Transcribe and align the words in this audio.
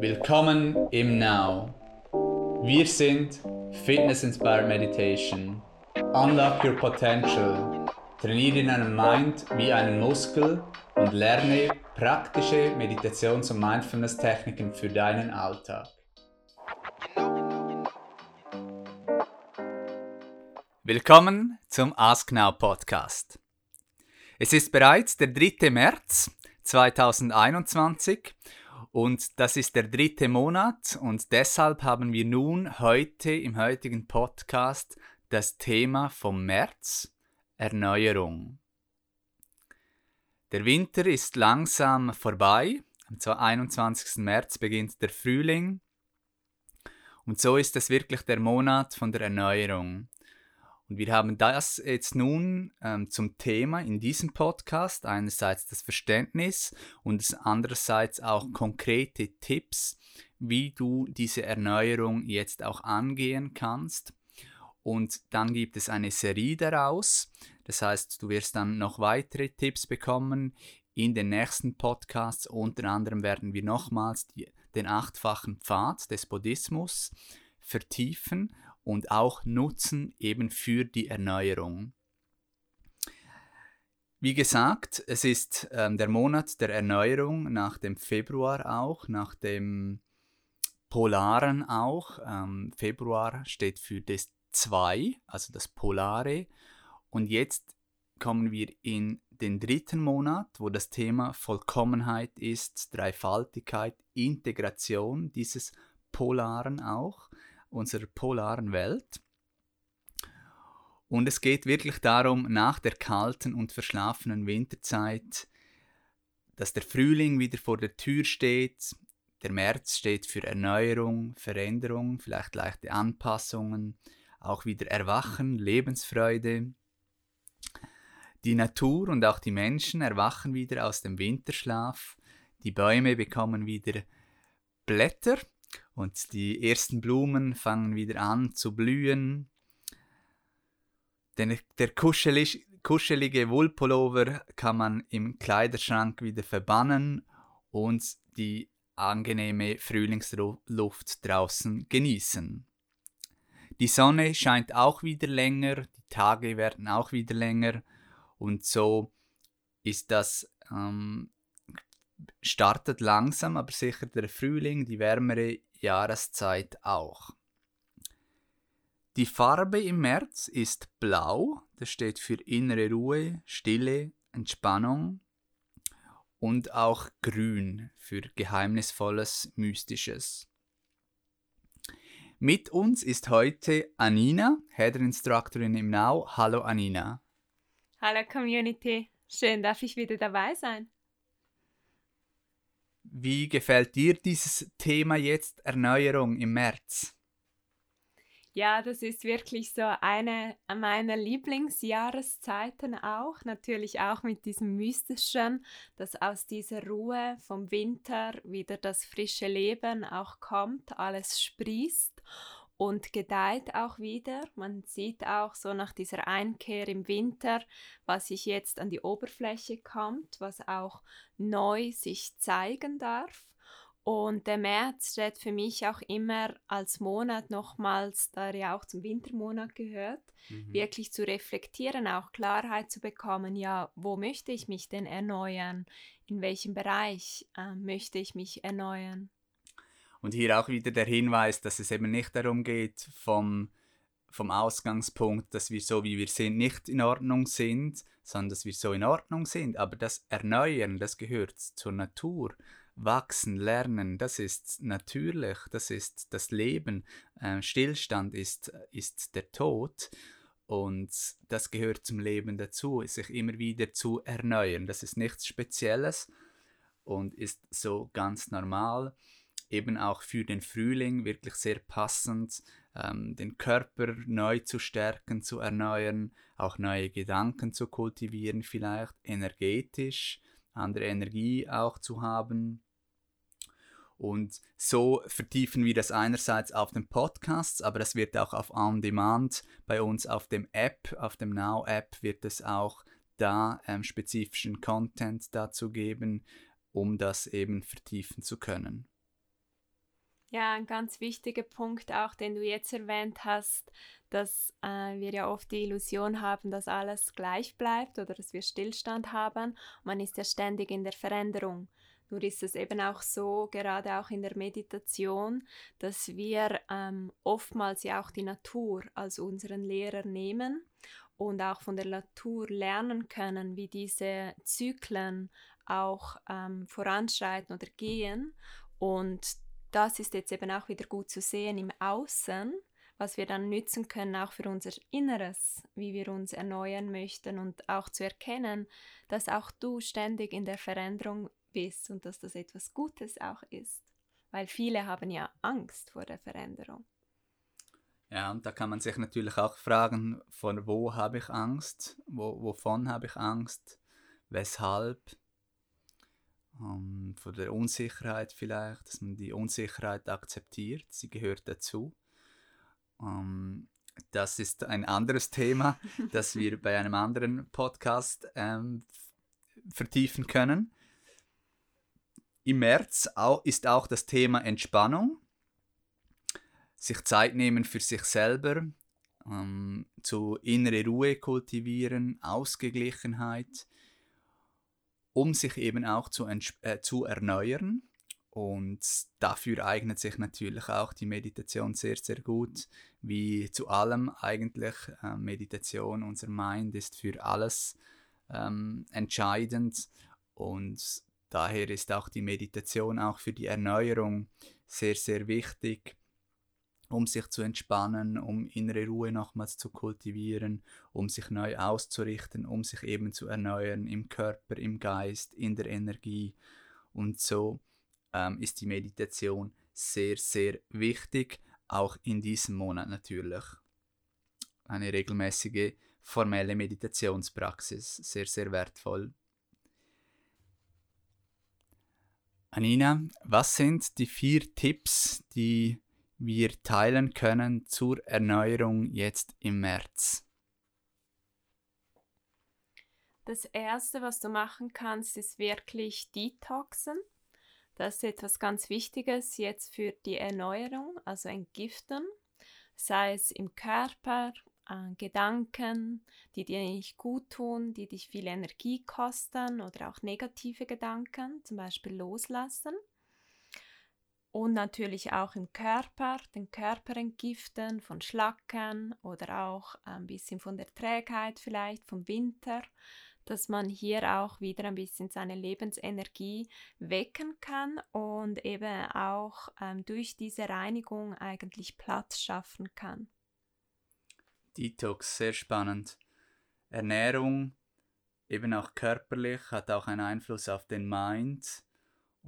Willkommen 0.00 0.76
im 0.92 1.18
Now. 1.18 1.74
Wir 2.62 2.86
sind 2.86 3.40
Fitness 3.84 4.22
Inspired 4.22 4.68
Meditation. 4.68 5.60
Unlock 6.14 6.62
your 6.62 6.76
potential. 6.76 7.84
Trainiere 8.20 8.64
deinen 8.64 8.94
Mind 8.94 9.44
wie 9.56 9.72
einen 9.72 9.98
Muskel 9.98 10.62
und 10.94 11.12
lerne 11.12 11.70
praktische 11.96 12.76
Meditations- 12.76 13.50
und 13.50 13.58
Mindfulness-Techniken 13.58 14.72
für 14.72 14.88
deinen 14.88 15.30
Alltag. 15.30 15.88
Willkommen 20.84 21.58
zum 21.68 21.92
Ask 21.96 22.30
Now 22.30 22.52
Podcast. 22.52 23.40
Es 24.38 24.52
ist 24.52 24.70
bereits 24.70 25.16
der 25.16 25.26
3. 25.26 25.70
März 25.70 26.30
2021 26.62 28.34
und 28.92 29.38
das 29.38 29.56
ist 29.56 29.76
der 29.76 29.84
dritte 29.84 30.28
Monat 30.28 30.98
und 31.00 31.30
deshalb 31.32 31.82
haben 31.82 32.12
wir 32.12 32.24
nun 32.24 32.78
heute 32.78 33.32
im 33.32 33.56
heutigen 33.56 34.06
Podcast 34.06 34.96
das 35.28 35.58
Thema 35.58 36.08
vom 36.08 36.44
März 36.44 37.12
Erneuerung. 37.56 38.58
Der 40.52 40.64
Winter 40.64 41.04
ist 41.04 41.36
langsam 41.36 42.14
vorbei. 42.14 42.82
Am 43.08 43.18
21. 43.38 44.22
März 44.22 44.58
beginnt 44.58 45.00
der 45.02 45.10
Frühling. 45.10 45.80
Und 47.26 47.40
so 47.40 47.58
ist 47.58 47.76
es 47.76 47.90
wirklich 47.90 48.22
der 48.22 48.40
Monat 48.40 48.94
von 48.94 49.12
der 49.12 49.22
Erneuerung. 49.22 50.08
Und 50.88 50.96
wir 50.96 51.12
haben 51.12 51.36
das 51.36 51.82
jetzt 51.84 52.14
nun 52.14 52.72
ähm, 52.80 53.10
zum 53.10 53.36
Thema 53.36 53.80
in 53.80 54.00
diesem 54.00 54.32
Podcast. 54.32 55.04
Einerseits 55.04 55.66
das 55.66 55.82
Verständnis 55.82 56.74
und 57.02 57.36
andererseits 57.42 58.20
auch 58.20 58.50
konkrete 58.52 59.28
Tipps, 59.38 59.98
wie 60.38 60.70
du 60.70 61.06
diese 61.08 61.42
Erneuerung 61.42 62.24
jetzt 62.26 62.62
auch 62.62 62.82
angehen 62.84 63.52
kannst. 63.52 64.14
Und 64.82 65.20
dann 65.30 65.52
gibt 65.52 65.76
es 65.76 65.90
eine 65.90 66.10
Serie 66.10 66.56
daraus. 66.56 67.30
Das 67.64 67.82
heißt, 67.82 68.22
du 68.22 68.30
wirst 68.30 68.56
dann 68.56 68.78
noch 68.78 68.98
weitere 68.98 69.50
Tipps 69.50 69.86
bekommen 69.86 70.54
in 70.94 71.14
den 71.14 71.28
nächsten 71.28 71.76
Podcasts. 71.76 72.46
Unter 72.46 72.84
anderem 72.84 73.22
werden 73.22 73.52
wir 73.52 73.62
nochmals 73.62 74.26
die, 74.28 74.50
den 74.74 74.86
achtfachen 74.86 75.60
Pfad 75.60 76.10
des 76.10 76.24
Buddhismus 76.24 77.12
vertiefen 77.60 78.54
und 78.88 79.10
auch 79.10 79.44
nutzen 79.44 80.14
eben 80.18 80.48
für 80.48 80.86
die 80.86 81.08
Erneuerung. 81.08 81.92
Wie 84.18 84.32
gesagt, 84.32 85.04
es 85.06 85.24
ist 85.24 85.68
ähm, 85.72 85.98
der 85.98 86.08
Monat 86.08 86.58
der 86.62 86.70
Erneuerung 86.70 87.52
nach 87.52 87.76
dem 87.76 87.98
Februar 87.98 88.80
auch, 88.80 89.06
nach 89.06 89.34
dem 89.34 90.00
Polaren 90.88 91.68
auch. 91.68 92.18
Ähm, 92.26 92.72
Februar 92.78 93.44
steht 93.44 93.78
für 93.78 94.00
das 94.00 94.32
2, 94.52 95.16
also 95.26 95.52
das 95.52 95.68
Polare. 95.68 96.46
Und 97.10 97.28
jetzt 97.28 97.76
kommen 98.18 98.50
wir 98.52 98.74
in 98.80 99.20
den 99.28 99.60
dritten 99.60 100.00
Monat, 100.00 100.48
wo 100.58 100.70
das 100.70 100.88
Thema 100.88 101.34
Vollkommenheit 101.34 102.38
ist, 102.38 102.94
Dreifaltigkeit, 102.94 104.02
Integration 104.14 105.30
dieses 105.30 105.72
Polaren 106.10 106.80
auch 106.80 107.27
unserer 107.70 108.06
polaren 108.06 108.72
Welt. 108.72 109.20
Und 111.08 111.26
es 111.26 111.40
geht 111.40 111.66
wirklich 111.66 111.98
darum, 112.00 112.42
nach 112.50 112.78
der 112.78 112.92
kalten 112.92 113.54
und 113.54 113.72
verschlafenen 113.72 114.46
Winterzeit, 114.46 115.48
dass 116.56 116.72
der 116.72 116.82
Frühling 116.82 117.38
wieder 117.38 117.58
vor 117.58 117.78
der 117.78 117.96
Tür 117.96 118.24
steht. 118.24 118.94
Der 119.42 119.52
März 119.52 119.96
steht 119.96 120.26
für 120.26 120.42
Erneuerung, 120.42 121.34
Veränderung, 121.38 122.18
vielleicht 122.18 122.54
leichte 122.54 122.90
Anpassungen, 122.92 123.96
auch 124.40 124.64
wieder 124.64 124.86
Erwachen, 124.88 125.58
Lebensfreude. 125.58 126.74
Die 128.44 128.54
Natur 128.54 129.08
und 129.08 129.24
auch 129.24 129.38
die 129.38 129.50
Menschen 129.50 130.00
erwachen 130.00 130.54
wieder 130.54 130.86
aus 130.86 131.00
dem 131.00 131.18
Winterschlaf. 131.18 132.16
Die 132.64 132.72
Bäume 132.72 133.16
bekommen 133.16 133.66
wieder 133.66 134.02
Blätter 134.84 135.38
und 135.94 136.32
die 136.32 136.62
ersten 136.68 137.00
Blumen 137.00 137.54
fangen 137.54 137.94
wieder 137.94 138.20
an 138.20 138.54
zu 138.54 138.74
blühen. 138.74 139.48
Denn 141.36 141.58
der 141.78 141.90
kuschelig, 141.90 142.66
kuschelige 142.82 143.48
Wollpullover 143.48 144.44
kann 144.56 144.76
man 144.76 145.04
im 145.10 145.38
Kleiderschrank 145.38 146.22
wieder 146.22 146.42
verbannen 146.42 147.24
und 147.70 148.02
die 148.36 148.70
angenehme 148.96 149.78
Frühlingsluft 149.78 151.24
draußen 151.26 151.88
genießen. 151.88 152.66
Die 153.78 153.86
Sonne 153.86 154.34
scheint 154.34 154.74
auch 154.74 155.02
wieder 155.02 155.28
länger, 155.28 155.82
die 155.82 156.02
Tage 156.08 156.56
werden 156.56 156.88
auch 156.88 157.12
wieder 157.12 157.34
länger 157.34 157.82
und 158.38 158.64
so 158.64 159.12
ist 159.84 160.10
das 160.10 160.50
ähm, 160.70 161.30
startet 162.40 163.00
langsam, 163.00 163.56
aber 163.56 163.72
sicher 163.72 164.06
der 164.06 164.28
Frühling, 164.28 164.86
die 164.86 164.98
wärmere 164.98 165.58
Jahreszeit 165.80 166.76
auch. 166.82 167.30
Die 169.16 169.26
Farbe 169.26 169.80
im 169.80 170.00
März 170.00 170.48
ist 170.48 170.88
blau, 171.00 171.60
das 171.76 171.88
steht 171.88 172.18
für 172.18 172.34
innere 172.34 172.90
Ruhe, 172.90 173.42
Stille, 173.46 174.12
Entspannung 174.32 175.20
und 176.38 176.72
auch 176.72 177.08
grün 177.22 177.90
für 177.96 178.20
geheimnisvolles, 178.36 179.52
mystisches. 179.56 180.48
Mit 182.38 182.70
uns 182.70 183.02
ist 183.02 183.28
heute 183.28 183.92
Anina, 183.96 184.58
Header 184.70 185.00
Instructorin 185.00 185.74
im 185.74 185.90
Now. 185.90 186.36
Hallo 186.36 186.60
Anina. 186.60 187.20
Hallo 188.00 188.20
Community, 188.30 189.10
schön 189.26 189.64
darf 189.64 189.82
ich 189.82 189.96
wieder 189.96 190.16
dabei 190.16 190.54
sein. 190.54 190.88
Wie 193.20 193.48
gefällt 193.48 193.96
dir 193.96 194.14
dieses 194.14 194.70
Thema 194.78 195.16
jetzt 195.16 195.58
Erneuerung 195.64 196.36
im 196.36 196.52
März? 196.52 197.16
Ja, 198.52 198.80
das 198.80 199.02
ist 199.02 199.24
wirklich 199.24 199.72
so 199.72 199.82
eine 200.00 200.56
meiner 200.68 201.16
Lieblingsjahreszeiten 201.16 202.94
auch. 202.94 203.44
Natürlich 203.44 203.98
auch 203.98 204.22
mit 204.22 204.44
diesem 204.44 204.76
Mystischen, 204.76 205.64
dass 205.96 206.14
aus 206.14 206.46
dieser 206.46 206.86
Ruhe 206.86 207.36
vom 207.40 207.70
Winter 207.72 208.34
wieder 208.44 208.76
das 208.76 209.04
frische 209.04 209.48
Leben 209.48 210.04
auch 210.04 210.38
kommt, 210.38 210.96
alles 210.98 211.42
sprießt 211.42 212.22
und 212.78 213.12
gedeiht 213.12 213.74
auch 213.74 213.98
wieder. 213.98 214.40
Man 214.54 214.84
sieht 214.84 215.26
auch 215.26 215.54
so 215.54 215.74
nach 215.74 215.92
dieser 215.92 216.26
Einkehr 216.26 216.88
im 216.88 217.06
Winter, 217.08 217.60
was 218.06 218.28
sich 218.28 218.46
jetzt 218.46 218.80
an 218.80 218.88
die 218.88 219.00
Oberfläche 219.00 219.78
kommt, 219.78 220.40
was 220.40 220.66
auch 220.66 221.02
neu 221.36 221.90
sich 221.92 222.38
zeigen 222.38 222.98
darf. 222.98 223.44
Und 224.04 224.46
der 224.46 224.56
März 224.56 225.12
steht 225.12 225.38
für 225.38 225.52
mich 225.52 225.86
auch 225.86 226.00
immer 226.06 226.54
als 226.66 226.98
Monat 226.98 227.50
nochmals, 227.50 228.30
da 228.30 228.46
er 228.46 228.54
ja 228.54 228.76
auch 228.76 228.86
zum 228.86 229.02
Wintermonat 229.02 229.74
gehört, 229.74 230.22
mhm. 230.48 230.72
wirklich 230.72 231.12
zu 231.12 231.26
reflektieren, 231.26 232.06
auch 232.06 232.32
Klarheit 232.32 232.90
zu 232.90 233.00
bekommen, 233.00 233.54
ja, 233.54 233.90
wo 233.96 234.16
möchte 234.16 234.52
ich 234.52 234.68
mich 234.68 234.88
denn 234.88 235.04
erneuern? 235.04 235.84
In 236.26 236.40
welchem 236.40 236.72
Bereich 236.74 237.46
äh, 237.56 237.74
möchte 237.74 238.18
ich 238.18 238.34
mich 238.34 238.64
erneuern? 238.64 239.28
Und 240.20 240.34
hier 240.34 240.58
auch 240.58 240.68
wieder 240.68 240.90
der 240.90 241.06
Hinweis, 241.06 241.60
dass 241.60 241.78
es 241.78 241.90
eben 241.90 242.10
nicht 242.10 242.34
darum 242.34 242.64
geht, 242.64 243.08
vom, 243.14 243.70
vom 244.30 244.50
Ausgangspunkt, 244.50 245.54
dass 245.54 245.70
wir 245.70 245.80
so 245.80 246.02
wie 246.04 246.18
wir 246.18 246.28
sind 246.28 246.56
nicht 246.56 246.88
in 246.88 247.00
Ordnung 247.00 247.46
sind, 247.46 248.04
sondern 248.22 248.50
dass 248.50 248.64
wir 248.64 248.72
so 248.72 248.92
in 248.92 249.04
Ordnung 249.04 249.46
sind. 249.46 249.76
Aber 249.76 249.96
das 249.96 250.26
Erneuern, 250.28 250.98
das 250.98 251.16
gehört 251.16 251.58
zur 251.58 251.92
Natur. 251.92 252.54
Wachsen, 253.00 253.56
lernen, 253.56 254.18
das 254.18 254.40
ist 254.40 254.82
natürlich, 254.82 255.56
das 255.70 255.90
ist 255.90 256.32
das 256.34 256.50
Leben. 256.50 257.04
Ähm, 257.40 257.62
Stillstand 257.62 258.34
ist, 258.34 258.72
ist 258.90 259.36
der 259.36 259.52
Tod. 259.52 260.10
Und 260.66 261.10
das 261.48 261.70
gehört 261.70 262.04
zum 262.04 262.18
Leben 262.18 262.58
dazu, 262.58 263.02
sich 263.06 263.30
immer 263.30 263.56
wieder 263.56 263.92
zu 263.92 264.20
erneuern. 264.24 264.86
Das 264.86 265.02
ist 265.02 265.16
nichts 265.16 265.46
Spezielles 265.46 266.30
und 267.04 267.34
ist 267.34 267.60
so 267.70 268.10
ganz 268.12 268.50
normal 268.50 269.14
eben 269.70 269.96
auch 269.96 270.22
für 270.22 270.44
den 270.44 270.60
Frühling 270.60 271.24
wirklich 271.24 271.54
sehr 271.54 271.78
passend, 271.78 272.62
ähm, 272.94 273.36
den 273.36 273.58
Körper 273.58 274.14
neu 274.26 274.60
zu 274.60 274.78
stärken, 274.78 275.42
zu 275.42 275.60
erneuern, 275.60 276.32
auch 276.56 276.78
neue 276.78 277.10
Gedanken 277.10 277.72
zu 277.72 277.86
kultivieren, 277.86 278.62
vielleicht 278.62 279.14
energetisch, 279.22 280.40
andere 280.72 281.04
Energie 281.04 281.68
auch 281.68 281.98
zu 281.98 282.22
haben. 282.22 282.82
Und 284.16 284.60
so 284.76 285.22
vertiefen 285.28 285.84
wir 285.84 285.94
das 285.94 286.10
einerseits 286.10 286.72
auf 286.72 286.90
den 286.90 287.06
Podcasts, 287.06 287.80
aber 287.82 288.00
das 288.00 288.16
wird 288.16 288.36
auch 288.36 288.52
auf 288.52 288.70
On 288.70 289.00
Demand 289.00 289.62
bei 289.86 290.02
uns 290.02 290.26
auf 290.26 290.48
dem 290.48 290.66
App, 290.72 291.14
auf 291.20 291.36
dem 291.36 291.50
Now 291.50 291.84
App 291.86 292.16
wird 292.20 292.44
es 292.44 292.60
auch 292.60 293.04
da 293.36 293.80
ähm, 293.86 294.02
spezifischen 294.02 294.80
Content 294.80 295.54
dazu 295.54 295.92
geben, 295.92 296.44
um 296.90 297.16
das 297.16 297.46
eben 297.46 297.84
vertiefen 297.84 298.42
zu 298.42 298.58
können. 298.58 299.06
Ja, 300.50 300.72
ein 300.72 300.86
ganz 300.86 301.20
wichtiger 301.20 301.62
Punkt 301.62 302.10
auch, 302.10 302.34
den 302.34 302.54
du 302.54 302.62
jetzt 302.62 302.92
erwähnt 302.94 303.44
hast, 303.44 303.92
dass 304.30 304.72
äh, 304.82 305.20
wir 305.20 305.30
ja 305.30 305.50
oft 305.50 305.70
die 305.70 305.84
Illusion 305.84 306.40
haben, 306.40 306.70
dass 306.70 306.88
alles 306.88 307.34
gleich 307.34 307.76
bleibt 307.76 308.18
oder 308.18 308.32
dass 308.32 308.54
wir 308.54 308.62
Stillstand 308.62 309.32
haben. 309.32 309.76
Man 310.04 310.20
ist 310.20 310.38
ja 310.38 310.44
ständig 310.44 310.90
in 310.90 311.04
der 311.04 311.12
Veränderung. 311.12 311.88
Nur 312.30 312.42
ist 312.42 312.62
es 312.62 312.74
eben 312.74 313.00
auch 313.00 313.20
so, 313.20 313.68
gerade 313.70 314.18
auch 314.18 314.30
in 314.30 314.40
der 314.40 314.56
Meditation, 314.56 315.66
dass 315.98 316.28
wir 316.28 316.80
ähm, 316.90 317.30
oftmals 317.42 318.02
ja 318.02 318.20
auch 318.20 318.30
die 318.30 318.42
Natur 318.42 319.02
als 319.14 319.38
unseren 319.38 319.86
Lehrer 319.86 320.26
nehmen 320.26 320.82
und 321.36 321.60
auch 321.60 321.82
von 321.82 321.96
der 321.96 322.06
Natur 322.06 322.66
lernen 322.68 323.28
können, 323.28 323.76
wie 323.76 323.88
diese 323.88 324.54
Zyklen 324.64 325.50
auch 325.86 326.36
ähm, 326.48 326.86
voranschreiten 326.86 327.74
oder 327.74 327.86
gehen. 327.96 328.54
Und 328.98 329.58
das 329.90 330.18
ist 330.18 330.34
jetzt 330.34 330.52
eben 330.52 330.70
auch 330.70 330.88
wieder 330.88 331.06
gut 331.06 331.30
zu 331.30 331.40
sehen 331.40 331.78
im 331.78 331.90
Außen, 331.98 332.74
was 333.18 333.36
wir 333.36 333.46
dann 333.46 333.68
nützen 333.68 334.08
können, 334.08 334.36
auch 334.36 334.52
für 334.52 334.68
unser 334.68 334.92
Inneres, 335.10 335.82
wie 335.94 336.12
wir 336.12 336.28
uns 336.28 336.52
erneuern 336.52 337.10
möchten 337.10 337.58
und 337.58 337.88
auch 337.88 338.08
zu 338.08 338.24
erkennen, 338.24 338.86
dass 339.26 339.48
auch 339.48 339.70
du 339.72 340.00
ständig 340.00 340.52
in 340.52 340.64
der 340.64 340.78
Veränderung 340.78 341.50
bist 341.72 342.10
und 342.10 342.24
dass 342.24 342.38
das 342.38 342.54
etwas 342.54 342.94
Gutes 342.94 343.40
auch 343.40 343.62
ist. 343.70 344.02
Weil 344.50 344.66
viele 344.66 345.06
haben 345.06 345.30
ja 345.30 345.50
Angst 345.62 346.10
vor 346.10 346.24
der 346.24 346.38
Veränderung. 346.38 347.04
Ja, 348.30 348.50
und 348.50 348.66
da 348.66 348.72
kann 348.72 348.90
man 348.90 349.00
sich 349.00 349.16
natürlich 349.16 349.56
auch 349.56 349.76
fragen, 349.76 350.40
von 350.50 350.86
wo 350.86 351.14
habe 351.14 351.38
ich 351.38 351.48
Angst, 351.48 352.20
wo, 352.26 352.62
wovon 352.62 353.08
habe 353.08 353.26
ich 353.26 353.36
Angst, 353.36 353.98
weshalb, 354.50 355.36
ähm, 356.80 357.34
von 357.36 357.54
der 357.54 357.72
Unsicherheit 357.72 358.52
vielleicht, 358.52 359.08
dass 359.08 359.20
man 359.20 359.36
die 359.36 359.52
Unsicherheit 359.52 360.28
akzeptiert, 360.28 361.04
sie 361.10 361.28
gehört 361.28 361.66
dazu. 361.66 362.14
Ähm, 363.20 363.88
das 364.30 364.58
ist 364.58 364.84
ein 364.84 365.04
anderes 365.04 365.50
Thema, 365.50 365.98
das 366.32 366.56
wir 366.56 366.80
bei 366.80 366.98
einem 366.98 367.14
anderen 367.14 367.68
Podcast 367.70 368.48
ähm, 368.54 369.04
vertiefen 369.92 370.46
können. 370.46 370.92
Im 372.64 372.80
März 372.80 373.28
ist 373.64 373.86
auch 373.86 374.06
das 374.06 374.26
Thema 374.26 374.60
Entspannung. 374.60 375.38
Sich 376.96 377.24
Zeit 377.24 377.54
nehmen 377.54 377.84
für 377.84 378.00
sich 378.00 378.24
selber, 378.24 378.84
ähm, 379.46 380.04
zu 380.22 380.58
innere 380.62 381.04
Ruhe 381.04 381.36
kultivieren, 381.36 382.38
Ausgeglichenheit, 382.42 383.87
um 385.32 385.54
sich 385.54 385.76
eben 385.76 386.04
auch 386.04 386.28
zu, 386.28 386.46
äh, 386.46 387.00
zu 387.00 387.24
erneuern. 387.24 388.02
Und 388.50 389.00
dafür 389.38 389.86
eignet 389.86 390.18
sich 390.18 390.36
natürlich 390.38 390.88
auch 390.88 391.12
die 391.12 391.26
Meditation 391.26 391.94
sehr, 391.94 392.16
sehr 392.16 392.40
gut. 392.40 392.88
Wie 393.22 393.70
zu 393.70 393.88
allem 393.88 394.30
eigentlich. 394.40 394.94
Äh, 395.22 395.36
Meditation, 395.36 396.22
unser 396.22 396.48
Mind 396.48 396.94
ist 396.94 397.16
für 397.16 397.42
alles 397.42 397.96
ähm, 398.50 399.06
entscheidend. 399.12 400.08
Und 400.54 401.22
daher 401.50 401.88
ist 401.88 402.10
auch 402.10 402.28
die 402.28 402.42
Meditation 402.42 403.18
auch 403.18 403.38
für 403.38 403.52
die 403.52 403.66
Erneuerung 403.66 404.48
sehr, 404.86 405.14
sehr 405.14 405.46
wichtig 405.46 406.17
um 407.08 407.26
sich 407.26 407.48
zu 407.48 407.62
entspannen, 407.62 408.38
um 408.38 408.66
innere 408.68 409.06
Ruhe 409.06 409.32
nochmals 409.32 409.78
zu 409.78 409.88
kultivieren, 409.88 410.82
um 411.12 411.28
sich 411.28 411.50
neu 411.50 411.76
auszurichten, 411.76 412.66
um 412.66 412.84
sich 412.84 413.02
eben 413.02 413.32
zu 413.32 413.48
erneuern 413.48 414.06
im 414.06 414.28
Körper, 414.28 414.76
im 414.76 414.98
Geist, 414.98 415.54
in 415.54 415.74
der 415.74 415.86
Energie. 415.86 416.54
Und 417.12 417.40
so 417.40 417.80
ähm, 418.32 418.60
ist 418.60 418.80
die 418.80 418.86
Meditation 418.86 419.72
sehr, 419.92 420.36
sehr 420.36 420.78
wichtig, 420.90 421.60
auch 421.88 422.16
in 422.22 422.42
diesem 422.42 422.76
Monat 422.76 423.08
natürlich. 423.08 423.64
Eine 424.84 425.12
regelmäßige 425.12 425.94
formelle 426.20 426.76
Meditationspraxis, 426.76 428.16
sehr, 428.16 428.46
sehr 428.46 428.70
wertvoll. 428.70 429.32
Anina, 432.70 433.22
was 433.44 433.76
sind 433.76 434.18
die 434.18 434.26
vier 434.26 434.74
Tipps, 434.74 435.42
die 435.54 436.02
wir 436.38 436.80
teilen 436.82 437.34
können 437.34 437.86
zur 437.86 438.24
Erneuerung 438.26 439.10
jetzt 439.12 439.54
im 439.58 439.80
März? 439.80 440.44
Das 443.44 443.64
Erste, 443.64 444.22
was 444.22 444.40
du 444.40 444.48
machen 444.48 444.92
kannst, 444.92 445.36
ist 445.36 445.58
wirklich 445.58 446.30
Detoxen. 446.32 447.18
Das 447.94 448.16
ist 448.16 448.24
etwas 448.24 448.58
ganz 448.58 448.88
Wichtiges 448.90 449.56
jetzt 449.56 449.94
für 449.94 450.12
die 450.26 450.36
Erneuerung, 450.36 451.18
also 451.24 451.48
entgiften, 451.48 452.24
sei 452.94 453.32
es 453.32 453.50
im 453.50 453.74
Körper, 453.74 454.52
äh, 454.88 455.14
Gedanken, 455.16 456.24
die 456.54 456.64
dir 456.64 456.80
nicht 456.80 457.16
gut 457.16 457.50
tun, 457.50 457.94
die 457.94 458.06
dich 458.06 458.28
viel 458.28 458.46
Energie 458.46 459.02
kosten 459.02 459.80
oder 459.80 460.08
auch 460.08 460.22
negative 460.22 460.86
Gedanken, 460.86 461.60
zum 461.64 461.78
Beispiel 461.78 462.14
loslassen 462.14 462.94
und 464.50 464.72
natürlich 464.72 465.32
auch 465.32 465.54
im 465.54 465.72
Körper, 465.72 466.38
den 466.54 466.70
Körper 466.70 467.16
entgiften 467.16 468.00
von 468.00 468.20
Schlacken 468.20 469.14
oder 469.22 469.64
auch 469.64 469.94
ein 470.04 470.26
bisschen 470.26 470.60
von 470.60 470.76
der 470.76 470.92
Trägheit 470.94 471.60
vielleicht 471.60 472.06
vom 472.06 472.26
Winter, 472.28 472.82
dass 473.44 473.68
man 473.68 473.88
hier 473.88 474.38
auch 474.40 474.60
wieder 474.60 474.84
ein 474.84 474.94
bisschen 474.94 475.30
seine 475.30 475.54
Lebensenergie 475.54 476.68
wecken 476.98 477.56
kann 477.60 478.00
und 478.12 478.64
eben 478.64 479.06
auch 479.12 479.68
ähm, 479.80 480.04
durch 480.04 480.36
diese 480.36 480.68
Reinigung 480.68 481.34
eigentlich 481.34 481.96
Platz 481.96 482.38
schaffen 482.38 482.94
kann. 482.94 483.28
Detox, 484.76 485.38
sehr 485.38 485.52
spannend. 485.52 486.18
Ernährung, 486.90 487.74
eben 488.48 488.72
auch 488.74 488.94
körperlich, 488.94 489.60
hat 489.70 489.90
auch 489.90 490.06
einen 490.06 490.20
Einfluss 490.20 490.68
auf 490.68 490.86
den 490.86 491.08
Mind 491.08 491.82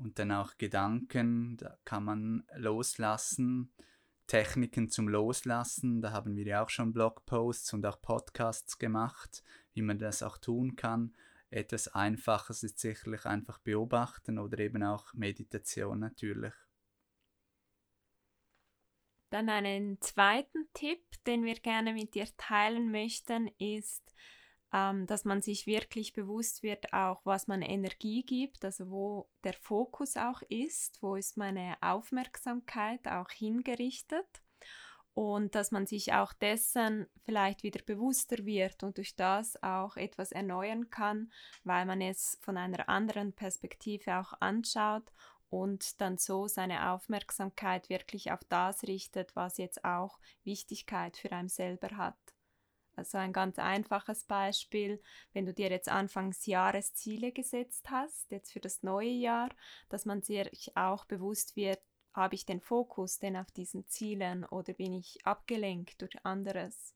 und 0.00 0.18
dann 0.18 0.32
auch 0.32 0.56
Gedanken, 0.58 1.56
da 1.56 1.78
kann 1.84 2.04
man 2.04 2.44
loslassen, 2.56 3.72
Techniken 4.26 4.88
zum 4.88 5.08
Loslassen, 5.08 6.00
da 6.00 6.12
haben 6.12 6.36
wir 6.36 6.46
ja 6.46 6.62
auch 6.62 6.70
schon 6.70 6.92
Blogposts 6.92 7.72
und 7.72 7.84
auch 7.84 8.00
Podcasts 8.00 8.78
gemacht, 8.78 9.42
wie 9.74 9.82
man 9.82 9.98
das 9.98 10.22
auch 10.22 10.38
tun 10.38 10.76
kann. 10.76 11.14
Etwas 11.50 11.88
Einfaches 11.88 12.62
ist 12.62 12.78
sicherlich 12.78 13.26
einfach 13.26 13.58
beobachten 13.58 14.38
oder 14.38 14.58
eben 14.60 14.84
auch 14.84 15.12
Meditation 15.14 15.98
natürlich. 15.98 16.54
Dann 19.30 19.48
einen 19.48 20.00
zweiten 20.00 20.68
Tipp, 20.74 21.00
den 21.26 21.44
wir 21.44 21.54
gerne 21.54 21.92
mit 21.92 22.14
dir 22.14 22.26
teilen 22.36 22.90
möchten, 22.90 23.48
ist, 23.58 24.14
ähm, 24.72 25.06
dass 25.06 25.24
man 25.24 25.42
sich 25.42 25.66
wirklich 25.66 26.12
bewusst 26.12 26.62
wird, 26.62 26.92
auch 26.92 27.20
was 27.24 27.48
man 27.48 27.62
Energie 27.62 28.22
gibt, 28.22 28.64
also 28.64 28.90
wo 28.90 29.28
der 29.44 29.54
Fokus 29.54 30.16
auch 30.16 30.42
ist, 30.48 31.02
wo 31.02 31.16
ist 31.16 31.36
meine 31.36 31.76
Aufmerksamkeit 31.80 33.08
auch 33.08 33.30
hingerichtet 33.30 34.26
und 35.14 35.54
dass 35.54 35.70
man 35.70 35.86
sich 35.86 36.12
auch 36.12 36.32
dessen 36.32 37.06
vielleicht 37.24 37.62
wieder 37.62 37.82
bewusster 37.84 38.44
wird 38.46 38.82
und 38.82 38.96
durch 38.96 39.16
das 39.16 39.60
auch 39.62 39.96
etwas 39.96 40.32
erneuern 40.32 40.88
kann, 40.90 41.32
weil 41.64 41.84
man 41.84 42.00
es 42.00 42.38
von 42.40 42.56
einer 42.56 42.88
anderen 42.88 43.32
Perspektive 43.32 44.18
auch 44.18 44.34
anschaut 44.40 45.10
und 45.50 46.00
dann 46.00 46.16
so 46.16 46.46
seine 46.46 46.92
Aufmerksamkeit 46.92 47.88
wirklich 47.88 48.30
auf 48.30 48.40
das 48.48 48.84
richtet, 48.84 49.34
was 49.34 49.58
jetzt 49.58 49.84
auch 49.84 50.20
Wichtigkeit 50.44 51.16
für 51.16 51.32
einen 51.32 51.48
selber 51.48 51.96
hat. 51.96 52.29
Also 52.96 53.18
ein 53.18 53.32
ganz 53.32 53.58
einfaches 53.58 54.24
Beispiel, 54.24 55.00
wenn 55.32 55.46
du 55.46 55.54
dir 55.54 55.70
jetzt 55.70 55.88
Anfangsjahres 55.88 56.94
Ziele 56.94 57.32
gesetzt 57.32 57.90
hast, 57.90 58.30
jetzt 58.30 58.52
für 58.52 58.60
das 58.60 58.82
neue 58.82 59.10
Jahr, 59.10 59.48
dass 59.88 60.04
man 60.04 60.22
sich 60.22 60.76
auch 60.76 61.04
bewusst 61.06 61.56
wird, 61.56 61.80
habe 62.12 62.34
ich 62.34 62.44
den 62.44 62.60
Fokus 62.60 63.18
denn 63.18 63.36
auf 63.36 63.50
diesen 63.52 63.86
Zielen 63.86 64.44
oder 64.44 64.72
bin 64.72 64.92
ich 64.92 65.24
abgelenkt 65.24 66.02
durch 66.02 66.14
anderes? 66.24 66.94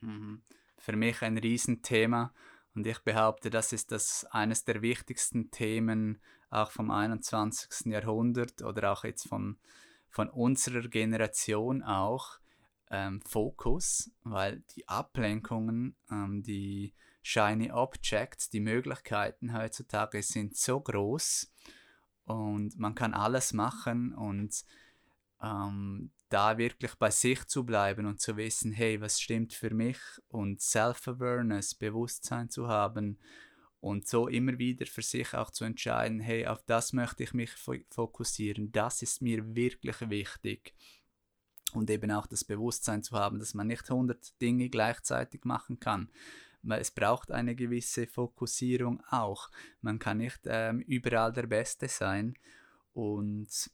Mhm. 0.00 0.42
Für 0.78 0.96
mich 0.96 1.22
ein 1.22 1.38
Riesenthema 1.38 2.32
und 2.74 2.86
ich 2.86 2.98
behaupte, 3.00 3.50
das 3.50 3.72
ist 3.72 3.92
das 3.92 4.24
eines 4.26 4.64
der 4.64 4.82
wichtigsten 4.82 5.50
Themen 5.50 6.20
auch 6.50 6.70
vom 6.70 6.90
21. 6.90 7.92
Jahrhundert 7.92 8.62
oder 8.62 8.92
auch 8.92 9.04
jetzt 9.04 9.28
von, 9.28 9.58
von 10.10 10.28
unserer 10.28 10.88
Generation 10.88 11.82
auch, 11.82 12.38
ähm, 12.90 13.20
Fokus, 13.22 14.10
weil 14.22 14.62
die 14.76 14.86
Ablenkungen, 14.88 15.96
ähm, 16.10 16.42
die 16.42 16.94
Shiny 17.22 17.72
Objects, 17.72 18.50
die 18.50 18.60
Möglichkeiten 18.60 19.52
heutzutage 19.52 20.22
sind 20.22 20.56
so 20.56 20.80
groß 20.80 21.52
und 22.24 22.78
man 22.78 22.94
kann 22.94 23.14
alles 23.14 23.52
machen 23.52 24.14
und 24.14 24.64
ähm, 25.42 26.12
da 26.28 26.58
wirklich 26.58 26.94
bei 26.96 27.10
sich 27.10 27.44
zu 27.46 27.64
bleiben 27.64 28.06
und 28.06 28.20
zu 28.20 28.36
wissen, 28.36 28.72
hey, 28.72 29.00
was 29.00 29.20
stimmt 29.20 29.52
für 29.52 29.72
mich 29.72 29.98
und 30.28 30.60
Self-Awareness, 30.60 31.74
Bewusstsein 31.74 32.50
zu 32.50 32.68
haben 32.68 33.18
Und 33.80 34.08
so 34.08 34.26
immer 34.26 34.58
wieder 34.58 34.86
für 34.86 35.02
sich 35.02 35.34
auch 35.34 35.50
zu 35.50 35.64
entscheiden, 35.64 36.18
hey, 36.18 36.46
auf 36.46 36.62
das 36.64 36.92
möchte 36.92 37.22
ich 37.22 37.34
mich 37.34 37.52
fokussieren, 37.90 38.72
das 38.72 39.02
ist 39.02 39.22
mir 39.22 39.54
wirklich 39.54 40.00
wichtig. 40.10 40.74
Und 41.76 41.90
eben 41.90 42.10
auch 42.10 42.26
das 42.26 42.42
Bewusstsein 42.42 43.02
zu 43.02 43.16
haben, 43.16 43.38
dass 43.38 43.52
man 43.52 43.66
nicht 43.66 43.90
100 43.90 44.40
Dinge 44.40 44.70
gleichzeitig 44.70 45.44
machen 45.44 45.78
kann. 45.78 46.08
Es 46.70 46.90
braucht 46.90 47.30
eine 47.30 47.54
gewisse 47.54 48.06
Fokussierung 48.06 49.02
auch. 49.10 49.50
Man 49.82 49.98
kann 49.98 50.16
nicht 50.16 50.40
ähm, 50.46 50.80
überall 50.80 51.34
der 51.34 51.46
Beste 51.46 51.86
sein 51.86 52.34
und 52.94 53.70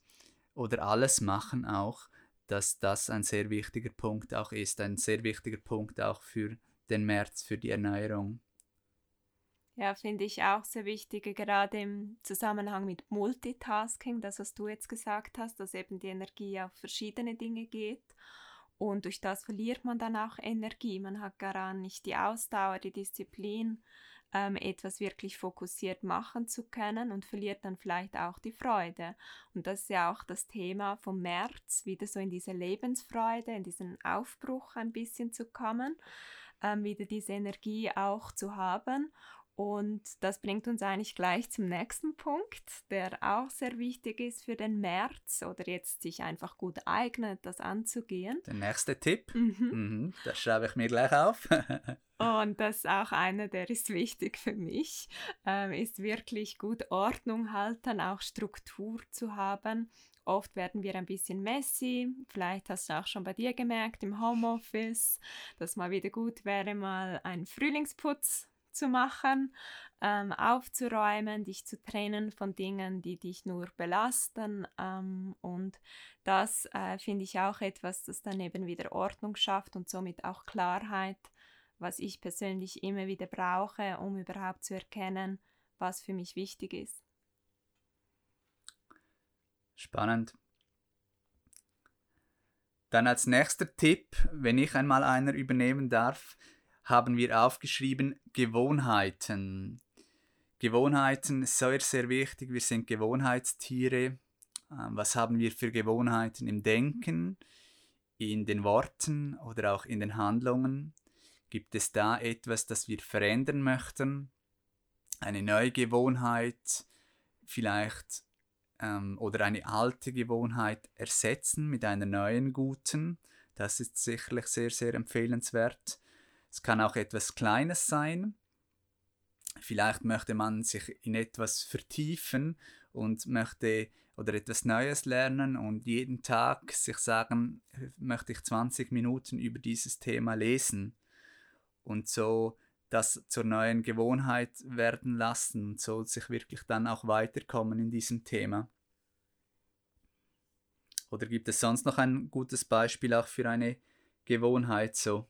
oder 0.53 0.83
alles 0.83 1.21
machen 1.21 1.63
auch, 1.63 2.09
dass 2.47 2.77
das 2.77 3.09
ein 3.09 3.23
sehr 3.23 3.49
wichtiger 3.49 3.89
Punkt 3.89 4.33
auch 4.33 4.51
ist, 4.51 4.81
ein 4.81 4.97
sehr 4.97 5.23
wichtiger 5.23 5.57
Punkt 5.57 6.01
auch 6.01 6.21
für 6.21 6.57
den 6.89 7.05
März, 7.05 7.41
für 7.41 7.57
die 7.57 7.69
Erneuerung. 7.69 8.41
Ja, 9.75 9.95
finde 9.95 10.23
ich 10.23 10.43
auch 10.43 10.63
sehr 10.65 10.85
wichtig, 10.85 11.35
gerade 11.35 11.81
im 11.81 12.17
Zusammenhang 12.21 12.85
mit 12.85 13.09
Multitasking, 13.09 14.21
das, 14.21 14.37
was 14.37 14.53
du 14.53 14.67
jetzt 14.67 14.87
gesagt 14.87 15.39
hast, 15.39 15.59
dass 15.59 15.73
eben 15.73 15.99
die 15.99 16.09
Energie 16.09 16.61
auf 16.61 16.71
verschiedene 16.73 17.33
Dinge 17.33 17.65
geht. 17.65 18.03
Und 18.77 19.05
durch 19.05 19.19
das 19.19 19.45
verliert 19.45 19.83
man 19.83 19.97
dann 19.97 20.15
auch 20.15 20.37
Energie. 20.39 20.99
Man 20.99 21.21
hat 21.21 21.39
gar 21.39 21.73
nicht 21.73 22.05
die 22.05 22.15
Ausdauer, 22.15 22.77
die 22.77 22.91
Disziplin, 22.91 23.81
ähm, 24.31 24.57
etwas 24.57 24.99
wirklich 24.99 25.37
fokussiert 25.37 26.03
machen 26.03 26.47
zu 26.47 26.67
können 26.67 27.11
und 27.11 27.25
verliert 27.25 27.65
dann 27.65 27.77
vielleicht 27.77 28.15
auch 28.15 28.37
die 28.39 28.51
Freude. 28.51 29.15
Und 29.55 29.65
das 29.65 29.81
ist 29.81 29.89
ja 29.89 30.11
auch 30.11 30.23
das 30.23 30.47
Thema 30.47 30.97
vom 30.97 31.21
März, 31.21 31.85
wieder 31.85 32.05
so 32.05 32.19
in 32.19 32.29
diese 32.29 32.51
Lebensfreude, 32.51 33.51
in 33.51 33.63
diesen 33.63 33.97
Aufbruch 34.03 34.75
ein 34.75 34.91
bisschen 34.91 35.33
zu 35.33 35.45
kommen, 35.45 35.95
ähm, 36.61 36.83
wieder 36.83 37.05
diese 37.05 37.33
Energie 37.33 37.91
auch 37.95 38.31
zu 38.31 38.55
haben 38.55 39.11
und 39.55 40.01
das 40.21 40.41
bringt 40.41 40.67
uns 40.67 40.81
eigentlich 40.81 41.13
gleich 41.13 41.51
zum 41.51 41.67
nächsten 41.69 42.15
Punkt, 42.15 42.89
der 42.89 43.17
auch 43.21 43.51
sehr 43.51 43.77
wichtig 43.77 44.19
ist 44.19 44.45
für 44.45 44.55
den 44.55 44.79
März 44.79 45.43
oder 45.47 45.67
jetzt 45.67 46.01
sich 46.01 46.23
einfach 46.23 46.57
gut 46.57 46.79
eignet, 46.85 47.45
das 47.45 47.59
anzugehen. 47.59 48.41
Der 48.47 48.55
nächste 48.55 48.99
Tipp, 48.99 49.31
mhm. 49.35 49.69
Mhm, 49.71 50.13
das 50.25 50.39
schreibe 50.39 50.65
ich 50.65 50.75
mir 50.75 50.87
gleich 50.87 51.11
auf. 51.11 51.47
Und 52.17 52.59
das 52.59 52.77
ist 52.77 52.87
auch 52.87 53.11
einer, 53.11 53.47
der 53.47 53.69
ist 53.69 53.89
wichtig 53.89 54.37
für 54.37 54.53
mich, 54.55 55.09
ähm, 55.45 55.73
ist 55.73 56.01
wirklich 56.01 56.57
gut 56.57 56.89
Ordnung 56.89 57.51
halten, 57.51 57.99
auch 57.99 58.21
Struktur 58.21 59.01
zu 59.11 59.35
haben. 59.35 59.91
Oft 60.25 60.55
werden 60.55 60.83
wir 60.83 60.95
ein 60.95 61.05
bisschen 61.05 61.41
messy. 61.41 62.15
Vielleicht 62.29 62.69
hast 62.69 62.89
du 62.89 62.97
auch 62.97 63.07
schon 63.07 63.23
bei 63.23 63.33
dir 63.33 63.53
gemerkt 63.53 64.03
im 64.03 64.21
Homeoffice, 64.21 65.19
dass 65.57 65.75
mal 65.75 65.91
wieder 65.91 66.09
gut 66.09 66.45
wäre, 66.45 66.75
mal 66.75 67.19
einen 67.23 67.45
Frühlingsputz 67.45 68.47
zu 68.73 68.87
machen, 68.87 69.53
ähm, 70.01 70.33
aufzuräumen, 70.33 71.43
dich 71.43 71.65
zu 71.65 71.81
trennen 71.81 72.31
von 72.31 72.55
Dingen, 72.55 73.01
die 73.01 73.17
dich 73.17 73.45
nur 73.45 73.67
belasten. 73.77 74.67
Ähm, 74.77 75.35
und 75.41 75.79
das 76.23 76.67
äh, 76.73 76.97
finde 76.99 77.23
ich 77.23 77.39
auch 77.39 77.61
etwas, 77.61 78.03
das 78.03 78.21
dann 78.21 78.39
eben 78.39 78.65
wieder 78.65 78.91
Ordnung 78.91 79.35
schafft 79.35 79.75
und 79.75 79.89
somit 79.89 80.23
auch 80.23 80.45
Klarheit, 80.45 81.19
was 81.79 81.99
ich 81.99 82.19
persönlich 82.19 82.83
immer 82.83 83.07
wieder 83.07 83.27
brauche, 83.27 83.97
um 83.99 84.17
überhaupt 84.17 84.63
zu 84.63 84.73
erkennen, 84.73 85.39
was 85.79 86.01
für 86.01 86.13
mich 86.13 86.35
wichtig 86.35 86.73
ist. 86.73 87.03
Spannend. 89.75 90.33
Dann 92.89 93.07
als 93.07 93.25
nächster 93.25 93.75
Tipp, 93.75 94.15
wenn 94.31 94.59
ich 94.59 94.75
einmal 94.75 95.03
einer 95.03 95.33
übernehmen 95.33 95.89
darf, 95.89 96.37
haben 96.83 97.17
wir 97.17 97.41
aufgeschrieben 97.41 98.19
Gewohnheiten. 98.33 99.81
Gewohnheiten 100.59 101.43
ist 101.43 101.57
sehr, 101.57 101.79
sehr 101.79 102.09
wichtig. 102.09 102.51
Wir 102.51 102.61
sind 102.61 102.87
Gewohnheitstiere. 102.87 104.17
Ähm, 104.71 104.89
was 104.91 105.15
haben 105.15 105.37
wir 105.37 105.51
für 105.51 105.71
Gewohnheiten 105.71 106.47
im 106.47 106.63
Denken, 106.63 107.37
in 108.17 108.45
den 108.45 108.63
Worten 108.63 109.37
oder 109.39 109.73
auch 109.73 109.85
in 109.85 109.99
den 109.99 110.15
Handlungen? 110.15 110.93
Gibt 111.49 111.75
es 111.75 111.91
da 111.91 112.17
etwas, 112.17 112.65
das 112.65 112.87
wir 112.87 112.99
verändern 112.99 113.61
möchten? 113.61 114.31
Eine 115.19 115.41
neue 115.41 115.71
Gewohnheit 115.71 116.85
vielleicht 117.45 118.23
ähm, 118.79 119.17
oder 119.19 119.45
eine 119.45 119.65
alte 119.65 120.11
Gewohnheit 120.13 120.89
ersetzen 120.95 121.67
mit 121.67 121.85
einer 121.85 122.05
neuen 122.05 122.53
guten? 122.53 123.19
Das 123.55 123.79
ist 123.79 123.97
sicherlich 123.97 124.47
sehr, 124.47 124.69
sehr 124.69 124.93
empfehlenswert. 124.95 125.99
Es 126.53 126.61
kann 126.61 126.81
auch 126.81 126.95
etwas 126.95 127.33
Kleines 127.33 127.87
sein. 127.87 128.35
Vielleicht 129.59 130.05
möchte 130.05 130.35
man 130.35 130.61
sich 130.61 130.95
in 131.03 131.15
etwas 131.15 131.63
vertiefen 131.63 132.59
und 132.91 133.25
möchte 133.25 133.89
oder 134.17 134.35
etwas 134.35 134.63
Neues 134.63 135.05
lernen 135.05 135.57
und 135.57 135.87
jeden 135.87 136.21
Tag 136.21 136.71
sich 136.71 136.99
sagen, 136.99 137.63
möchte 137.97 138.33
ich 138.33 138.43
20 138.43 138.91
Minuten 138.91 139.39
über 139.39 139.57
dieses 139.57 139.97
Thema 139.97 140.35
lesen 140.35 140.95
und 141.83 142.07
so 142.07 142.59
das 142.91 143.25
zur 143.27 143.45
neuen 143.45 143.81
Gewohnheit 143.81 144.51
werden 144.63 145.17
lassen 145.17 145.71
und 145.71 145.81
so 145.81 146.03
sich 146.03 146.29
wirklich 146.29 146.61
dann 146.67 146.85
auch 146.85 147.07
weiterkommen 147.07 147.79
in 147.79 147.89
diesem 147.89 148.25
Thema. 148.25 148.69
Oder 151.09 151.25
gibt 151.25 151.47
es 151.47 151.59
sonst 151.59 151.83
noch 151.87 151.97
ein 151.97 152.29
gutes 152.29 152.63
Beispiel 152.63 153.15
auch 153.15 153.25
für 153.25 153.49
eine 153.49 153.77
Gewohnheit 154.25 154.95
so? 154.95 155.27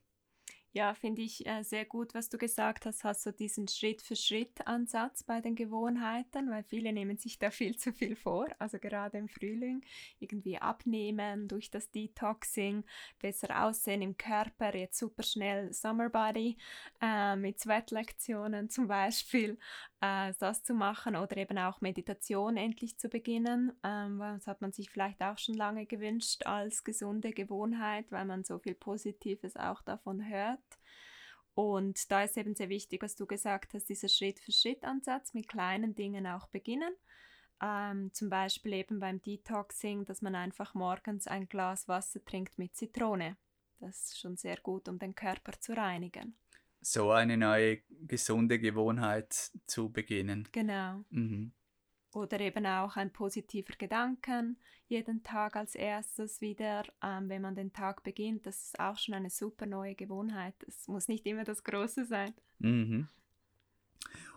Ja, 0.75 0.95
finde 0.95 1.21
ich 1.21 1.45
äh, 1.45 1.61
sehr 1.61 1.85
gut, 1.85 2.15
was 2.15 2.29
du 2.29 2.39
gesagt 2.39 2.87
hast. 2.87 3.03
Hast 3.03 3.27
du 3.27 3.31
diesen 3.31 3.67
Schritt-für-Schritt-Ansatz 3.67 5.21
bei 5.21 5.39
den 5.39 5.53
Gewohnheiten, 5.53 6.49
weil 6.49 6.63
viele 6.63 6.91
nehmen 6.91 7.15
sich 7.15 7.37
da 7.37 7.51
viel 7.51 7.77
zu 7.77 7.93
viel 7.93 8.15
vor. 8.15 8.47
Also 8.57 8.79
gerade 8.79 9.19
im 9.19 9.29
Frühling 9.29 9.85
irgendwie 10.19 10.57
abnehmen 10.57 11.47
durch 11.47 11.69
das 11.69 11.91
Detoxing, 11.91 12.83
besser 13.19 13.63
aussehen 13.63 14.01
im 14.01 14.17
Körper, 14.17 14.75
jetzt 14.75 14.97
super 14.97 15.21
schnell 15.21 15.71
Summer 15.73 16.09
Body 16.09 16.57
äh, 17.01 17.35
mit 17.35 17.59
Sweat-Lektionen 17.59 18.67
zum 18.71 18.87
Beispiel 18.87 19.59
äh, 20.03 20.33
das 20.39 20.63
zu 20.63 20.73
machen 20.73 21.15
oder 21.15 21.37
eben 21.37 21.57
auch 21.57 21.79
Meditation 21.79 22.57
endlich 22.57 22.97
zu 22.97 23.07
beginnen. 23.07 23.71
Ähm, 23.83 24.19
das 24.19 24.47
hat 24.47 24.59
man 24.59 24.73
sich 24.73 24.89
vielleicht 24.89 25.21
auch 25.21 25.37
schon 25.37 25.55
lange 25.55 25.85
gewünscht 25.85 26.45
als 26.45 26.83
gesunde 26.83 27.31
Gewohnheit, 27.31 28.11
weil 28.11 28.25
man 28.25 28.43
so 28.43 28.59
viel 28.59 28.75
Positives 28.75 29.55
auch 29.55 29.81
davon 29.81 30.27
hört. 30.27 30.59
Und 31.55 32.11
da 32.11 32.23
ist 32.23 32.35
eben 32.35 32.53
sehr 32.55 32.67
wichtig, 32.67 33.01
was 33.01 33.15
du 33.15 33.25
gesagt 33.25 33.73
hast, 33.75 33.85
dieser 33.85 34.09
Schritt-für-Schritt-Ansatz 34.09 35.33
mit 35.33 35.47
kleinen 35.47 35.95
Dingen 35.95 36.27
auch 36.27 36.47
beginnen. 36.47 36.93
Ähm, 37.61 38.11
zum 38.11 38.29
Beispiel 38.29 38.73
eben 38.73 38.99
beim 38.99 39.21
Detoxing, 39.21 40.03
dass 40.05 40.21
man 40.21 40.35
einfach 40.35 40.73
morgens 40.73 41.27
ein 41.27 41.47
Glas 41.47 41.87
Wasser 41.87 42.23
trinkt 42.25 42.57
mit 42.57 42.75
Zitrone. 42.75 43.37
Das 43.79 44.01
ist 44.01 44.19
schon 44.19 44.35
sehr 44.35 44.57
gut, 44.57 44.89
um 44.89 44.99
den 44.99 45.15
Körper 45.15 45.53
zu 45.61 45.77
reinigen 45.77 46.35
so 46.85 47.11
eine 47.11 47.37
neue 47.37 47.79
gesunde 48.07 48.59
Gewohnheit 48.59 49.51
zu 49.65 49.91
beginnen. 49.91 50.47
Genau. 50.51 51.03
Mhm. 51.09 51.51
Oder 52.13 52.39
eben 52.41 52.65
auch 52.65 52.95
ein 52.95 53.11
positiver 53.11 53.73
Gedanken 53.77 54.57
jeden 54.87 55.23
Tag 55.23 55.55
als 55.55 55.73
erstes 55.73 56.41
wieder, 56.41 56.83
ähm, 57.01 57.27
wenn 57.29 57.41
man 57.41 57.55
den 57.55 57.73
Tag 57.73 58.03
beginnt. 58.03 58.45
Das 58.45 58.65
ist 58.65 58.79
auch 58.79 58.97
schon 58.97 59.15
eine 59.15 59.31
super 59.31 59.65
neue 59.65 59.95
Gewohnheit. 59.95 60.53
Es 60.67 60.87
muss 60.87 61.07
nicht 61.07 61.25
immer 61.25 61.43
das 61.43 61.63
Große 61.63 62.05
sein. 62.05 62.33
Mhm. 62.59 63.07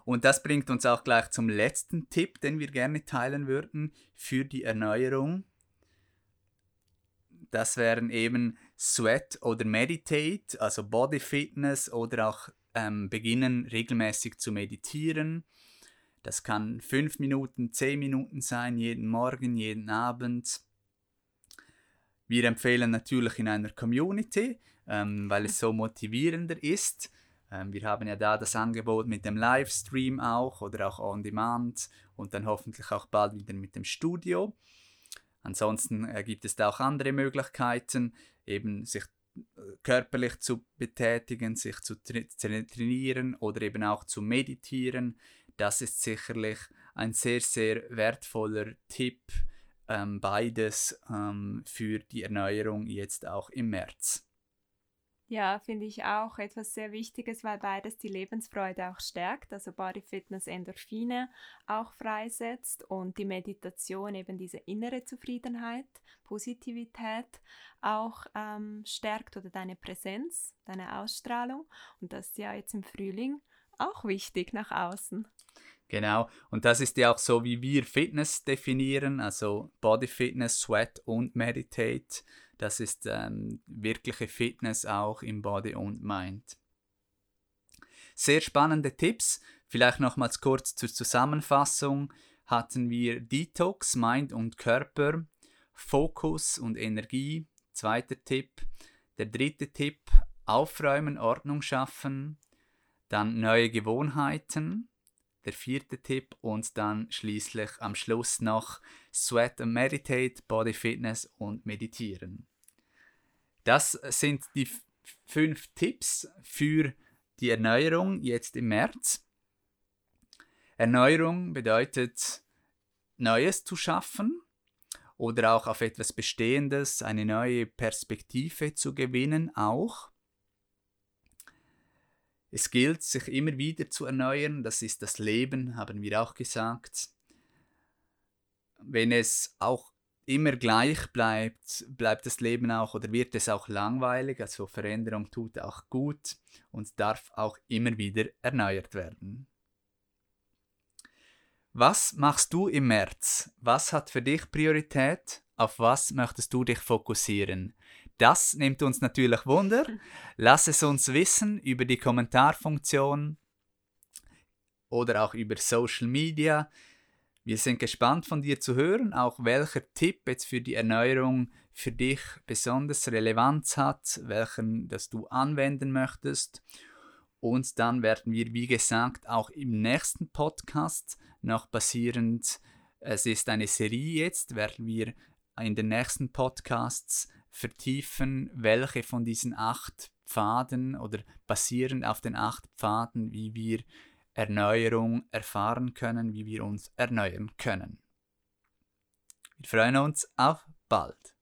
Und 0.07 0.25
das 0.25 0.43
bringt 0.43 0.71
uns 0.71 0.87
auch 0.87 1.05
gleich 1.05 1.31
zum 1.31 1.49
letzten 1.49 2.09
Tipp, 2.09 2.41
den 2.41 2.59
wir 2.61 2.69
gerne 2.69 3.05
teilen 3.05 3.47
würden 3.47 3.93
für 4.15 4.45
die 4.45 4.63
Erneuerung. 4.63 5.45
Das 7.51 7.77
wären 7.77 8.11
eben 8.11 8.57
Sweat 8.79 9.39
oder 9.41 9.65
Meditate, 9.65 10.61
also 10.61 10.85
Body 10.85 11.21
Fitness 11.21 11.91
oder 11.91 12.29
auch 12.29 12.49
ähm, 12.75 13.09
beginnen 13.09 13.67
regelmäßig 13.67 14.39
zu 14.39 14.53
meditieren. 14.53 15.45
Das 16.23 16.43
kann 16.43 16.81
fünf 16.81 17.19
Minuten, 17.19 17.73
zehn 17.73 17.99
Minuten 17.99 18.41
sein, 18.41 18.79
jeden 18.79 19.07
Morgen, 19.07 19.57
jeden 19.57 19.89
Abend. 19.89 20.61
Wir 22.29 22.45
empfehlen 22.45 22.91
natürlich 22.91 23.39
in 23.39 23.49
einer 23.49 23.71
Community, 23.71 24.59
ähm, 24.89 25.31
weil 25.31 25.45
es 25.45 25.59
so 25.59 25.73
motivierender 25.73 26.63
ist. 26.63 27.11
Ähm, 27.51 27.73
wir 27.73 27.83
haben 27.85 28.09
ja 28.09 28.17
da 28.17 28.37
das 28.37 28.57
Angebot 28.57 29.07
mit 29.07 29.25
dem 29.25 29.37
Livestream 29.37 30.21
auch 30.21 30.61
oder 30.61 30.89
auch 30.89 30.99
on 30.99 31.23
demand 31.23 31.89
und 32.17 32.35
dann 32.35 32.47
hoffentlich 32.47 32.91
auch 32.91 33.07
bald 33.07 33.35
wieder 33.35 33.55
mit 33.55 33.77
dem 33.77 33.85
Studio. 33.85 34.57
Ansonsten 35.47 36.05
äh, 36.09 36.25
gibt 36.25 36.45
es 36.45 36.57
da 36.57 36.69
auch 36.69 36.81
andere 36.81 37.13
Möglichkeiten, 37.13 38.15
eben 38.47 38.85
sich 38.85 39.05
äh, 39.37 39.61
körperlich 39.85 40.41
zu 40.41 40.67
betätigen, 40.77 41.55
sich 41.55 41.81
zu 41.83 41.95
tra 42.03 42.19
trainieren 42.37 43.37
oder 43.37 43.63
eben 43.63 43.85
auch 43.85 44.03
zu 44.03 44.23
meditieren. 44.23 45.21
Das 45.57 45.83
ist 45.83 46.03
sicherlich 46.03 46.59
ein 46.97 47.13
sehr, 47.13 47.41
sehr 47.41 47.85
wertvoller 47.91 48.73
Tipp, 48.89 49.23
ähm, 49.89 50.21
beides 50.21 51.01
ähm, 51.09 51.63
für 51.65 52.01
die 52.01 52.25
Erneuerung 52.25 52.89
jetzt 52.89 53.25
auch 53.29 53.49
im 53.51 53.71
März. 53.71 54.26
Ja, 55.29 55.59
finde 55.59 55.87
ich 55.87 56.05
auch 56.05 56.39
etwas 56.39 56.73
sehr 56.73 56.93
Wichtiges, 56.93 57.43
weil 57.43 57.59
beides 57.59 57.97
die 57.99 58.07
Lebensfreude 58.09 58.91
auch 58.91 59.01
stärkt. 59.01 59.53
Also 59.53 59.73
Body 59.73 60.01
Fitness 60.01 60.47
Endorphine 60.47 61.29
auch 61.67 61.93
freisetzt 61.95 62.85
und 62.85 63.19
die 63.19 63.25
Meditation 63.25 64.15
eben 64.15 64.39
diese 64.39 64.59
innere 64.59 65.05
Zufriedenheit, 65.05 65.89
Positivität 66.23 67.27
auch 67.81 68.25
ähm, 68.37 68.85
stärkt 68.87 69.37
oder 69.37 69.51
deine 69.51 69.75
Präsenz, 69.75 70.55
deine 70.65 71.01
Ausstrahlung. 71.01 71.67
Und 72.01 72.13
das 72.13 72.29
ist 72.29 72.39
ja 72.39 72.55
jetzt 72.55 72.75
im 72.75 72.85
Frühling 72.85 73.41
auch 73.79 74.05
wichtig 74.05 74.53
nach 74.53 74.71
außen. 74.71 75.27
Genau, 75.89 76.29
und 76.51 76.65
das 76.65 76.81
ist 76.81 76.97
ja 76.97 77.15
auch 77.15 77.19
so, 77.19 77.45
wie 77.45 77.63
wir 77.63 77.85
Fitness 77.85 78.43
definieren, 78.43 79.21
also 79.21 79.71
Body 79.81 80.09
Fitness, 80.09 80.59
Sweat 80.61 81.01
und 81.05 81.37
Meditate. 81.37 82.23
Das 82.59 82.81
ist 82.81 83.07
ähm, 83.07 83.63
wirkliche 83.67 84.27
Fitness 84.27 84.85
auch 84.85 85.23
im 85.23 85.43
Body 85.43 85.75
und 85.75 86.03
Mind. 86.03 86.57
Sehr 88.15 88.41
spannende 88.41 88.97
Tipps. 88.97 89.41
Vielleicht 89.67 90.01
nochmals 90.01 90.41
kurz 90.41 90.75
zur 90.75 90.89
Zusammenfassung. 90.89 92.13
Hatten 92.47 92.89
wir 92.89 93.21
Detox, 93.21 93.95
Mind 93.95 94.33
und 94.33 94.57
Körper, 94.57 95.27
Fokus 95.73 96.59
und 96.59 96.77
Energie. 96.77 97.47
Zweiter 97.73 98.17
Tipp. 98.25 98.63
Der 99.19 99.27
dritte 99.27 99.73
Tipp, 99.73 100.01
aufräumen, 100.47 101.19
Ordnung 101.19 101.61
schaffen. 101.63 102.39
Dann 103.09 103.39
neue 103.39 103.71
Gewohnheiten 103.71 104.89
der 105.47 105.53
vierte 105.53 106.03
Tipp 106.03 106.37
und 106.41 106.77
dann 106.77 107.11
schließlich 107.11 107.71
am 107.79 107.95
Schluss 107.95 108.41
noch 108.41 108.83
Sweat 109.15 109.61
and 109.61 109.73
Meditate, 109.73 110.43
Body 110.47 110.75
Fitness 110.75 111.33
und 111.39 111.65
Meditieren. 111.65 112.47
Das 113.65 113.93
sind 113.93 114.45
die 114.55 114.69
fünf 115.25 115.69
Tipps 115.75 116.29
für 116.43 116.93
die 117.41 117.51
Erneuerung 117.51 118.21
jetzt 118.23 118.57
im 118.57 118.69
März. 118.69 119.25
Erneuerung 120.77 121.53
bedeutet 121.53 122.43
Neues 123.17 123.65
zu 123.65 123.77
schaffen 123.77 124.43
oder 125.17 125.55
auch 125.55 125.67
auf 125.67 125.81
etwas 125.81 126.13
Bestehendes 126.13 127.03
eine 127.03 127.25
neue 127.25 127.67
Perspektive 127.67 128.75
zu 128.75 128.95
gewinnen 128.95 129.55
auch. 129.55 130.11
Es 132.57 132.71
gilt, 132.71 133.03
sich 133.03 133.29
immer 133.29 133.59
wieder 133.59 133.91
zu 133.91 134.07
erneuern, 134.07 134.63
das 134.63 134.81
ist 134.81 135.03
das 135.03 135.19
Leben, 135.19 135.77
haben 135.77 136.01
wir 136.01 136.23
auch 136.23 136.33
gesagt. 136.33 137.11
Wenn 138.79 139.13
es 139.13 139.55
auch 139.59 139.93
immer 140.25 140.53
gleich 140.53 141.07
bleibt, 141.13 141.85
bleibt 141.87 142.25
das 142.25 142.41
Leben 142.41 142.71
auch 142.71 142.95
oder 142.95 143.13
wird 143.13 143.35
es 143.35 143.51
auch 143.51 143.69
langweilig, 143.69 144.41
also 144.41 144.67
Veränderung 144.67 145.31
tut 145.31 145.59
auch 145.59 145.91
gut 145.91 146.39
und 146.71 146.99
darf 146.99 147.31
auch 147.35 147.59
immer 147.69 147.99
wieder 147.99 148.25
erneuert 148.41 148.95
werden. 148.95 149.47
Was 151.75 152.15
machst 152.15 152.55
du 152.55 152.69
im 152.69 152.87
März? 152.87 153.51
Was 153.59 153.93
hat 153.93 154.09
für 154.09 154.23
dich 154.23 154.51
Priorität? 154.51 155.43
Auf 155.57 155.79
was 155.79 156.11
möchtest 156.13 156.55
du 156.55 156.65
dich 156.65 156.79
fokussieren? 156.79 157.75
Das 158.19 158.55
nimmt 158.55 158.83
uns 158.83 159.01
natürlich 159.01 159.45
Wunder. 159.45 159.87
Lass 160.37 160.69
es 160.69 160.83
uns 160.83 161.13
wissen 161.13 161.59
über 161.59 161.85
die 161.85 161.99
Kommentarfunktion 161.99 163.37
oder 164.89 165.23
auch 165.23 165.35
über 165.35 165.57
Social 165.59 166.09
Media. 166.09 166.71
Wir 167.45 167.59
sind 167.59 167.79
gespannt 167.79 168.27
von 168.27 168.43
dir 168.43 168.59
zu 168.59 168.75
hören, 168.75 169.13
auch 169.13 169.39
welcher 169.45 169.83
Tipp 169.93 170.23
jetzt 170.27 170.47
für 170.47 170.61
die 170.61 170.75
Erneuerung 170.75 171.53
für 171.73 171.93
dich 171.93 172.21
besonders 172.47 173.07
Relevanz 173.09 173.77
hat, 173.77 174.21
welchen 174.25 174.89
das 174.89 175.11
du 175.11 175.27
anwenden 175.27 175.93
möchtest. 175.93 176.63
Und 177.41 177.79
dann 177.79 178.03
werden 178.03 178.33
wir, 178.33 178.53
wie 178.55 178.67
gesagt, 178.67 179.29
auch 179.29 179.51
im 179.51 179.83
nächsten 179.83 180.31
Podcast 180.31 181.19
noch 181.43 181.67
basierend, 181.67 182.61
es 183.01 183.27
ist 183.27 183.49
eine 183.51 183.67
Serie 183.67 184.25
jetzt, 184.25 184.57
werden 184.57 184.87
wir 184.87 185.13
in 185.61 185.75
den 185.75 185.89
nächsten 185.89 186.33
Podcasts 186.33 187.29
vertiefen, 187.57 188.51
welche 188.53 189.03
von 189.03 189.25
diesen 189.25 189.55
acht 189.55 190.13
Pfaden 190.27 190.95
oder 190.95 191.21
basierend 191.47 192.05
auf 192.05 192.21
den 192.21 192.37
acht 192.37 192.69
Pfaden, 192.77 193.33
wie 193.33 193.55
wir 193.55 193.83
Erneuerung 194.35 195.25
erfahren 195.31 195.95
können, 195.95 196.35
wie 196.35 196.45
wir 196.45 196.65
uns 196.65 196.93
erneuern 196.97 197.51
können. 197.57 198.03
Wir 199.57 199.69
freuen 199.69 199.97
uns 199.97 200.31
auf 200.37 200.67
bald. 200.89 201.35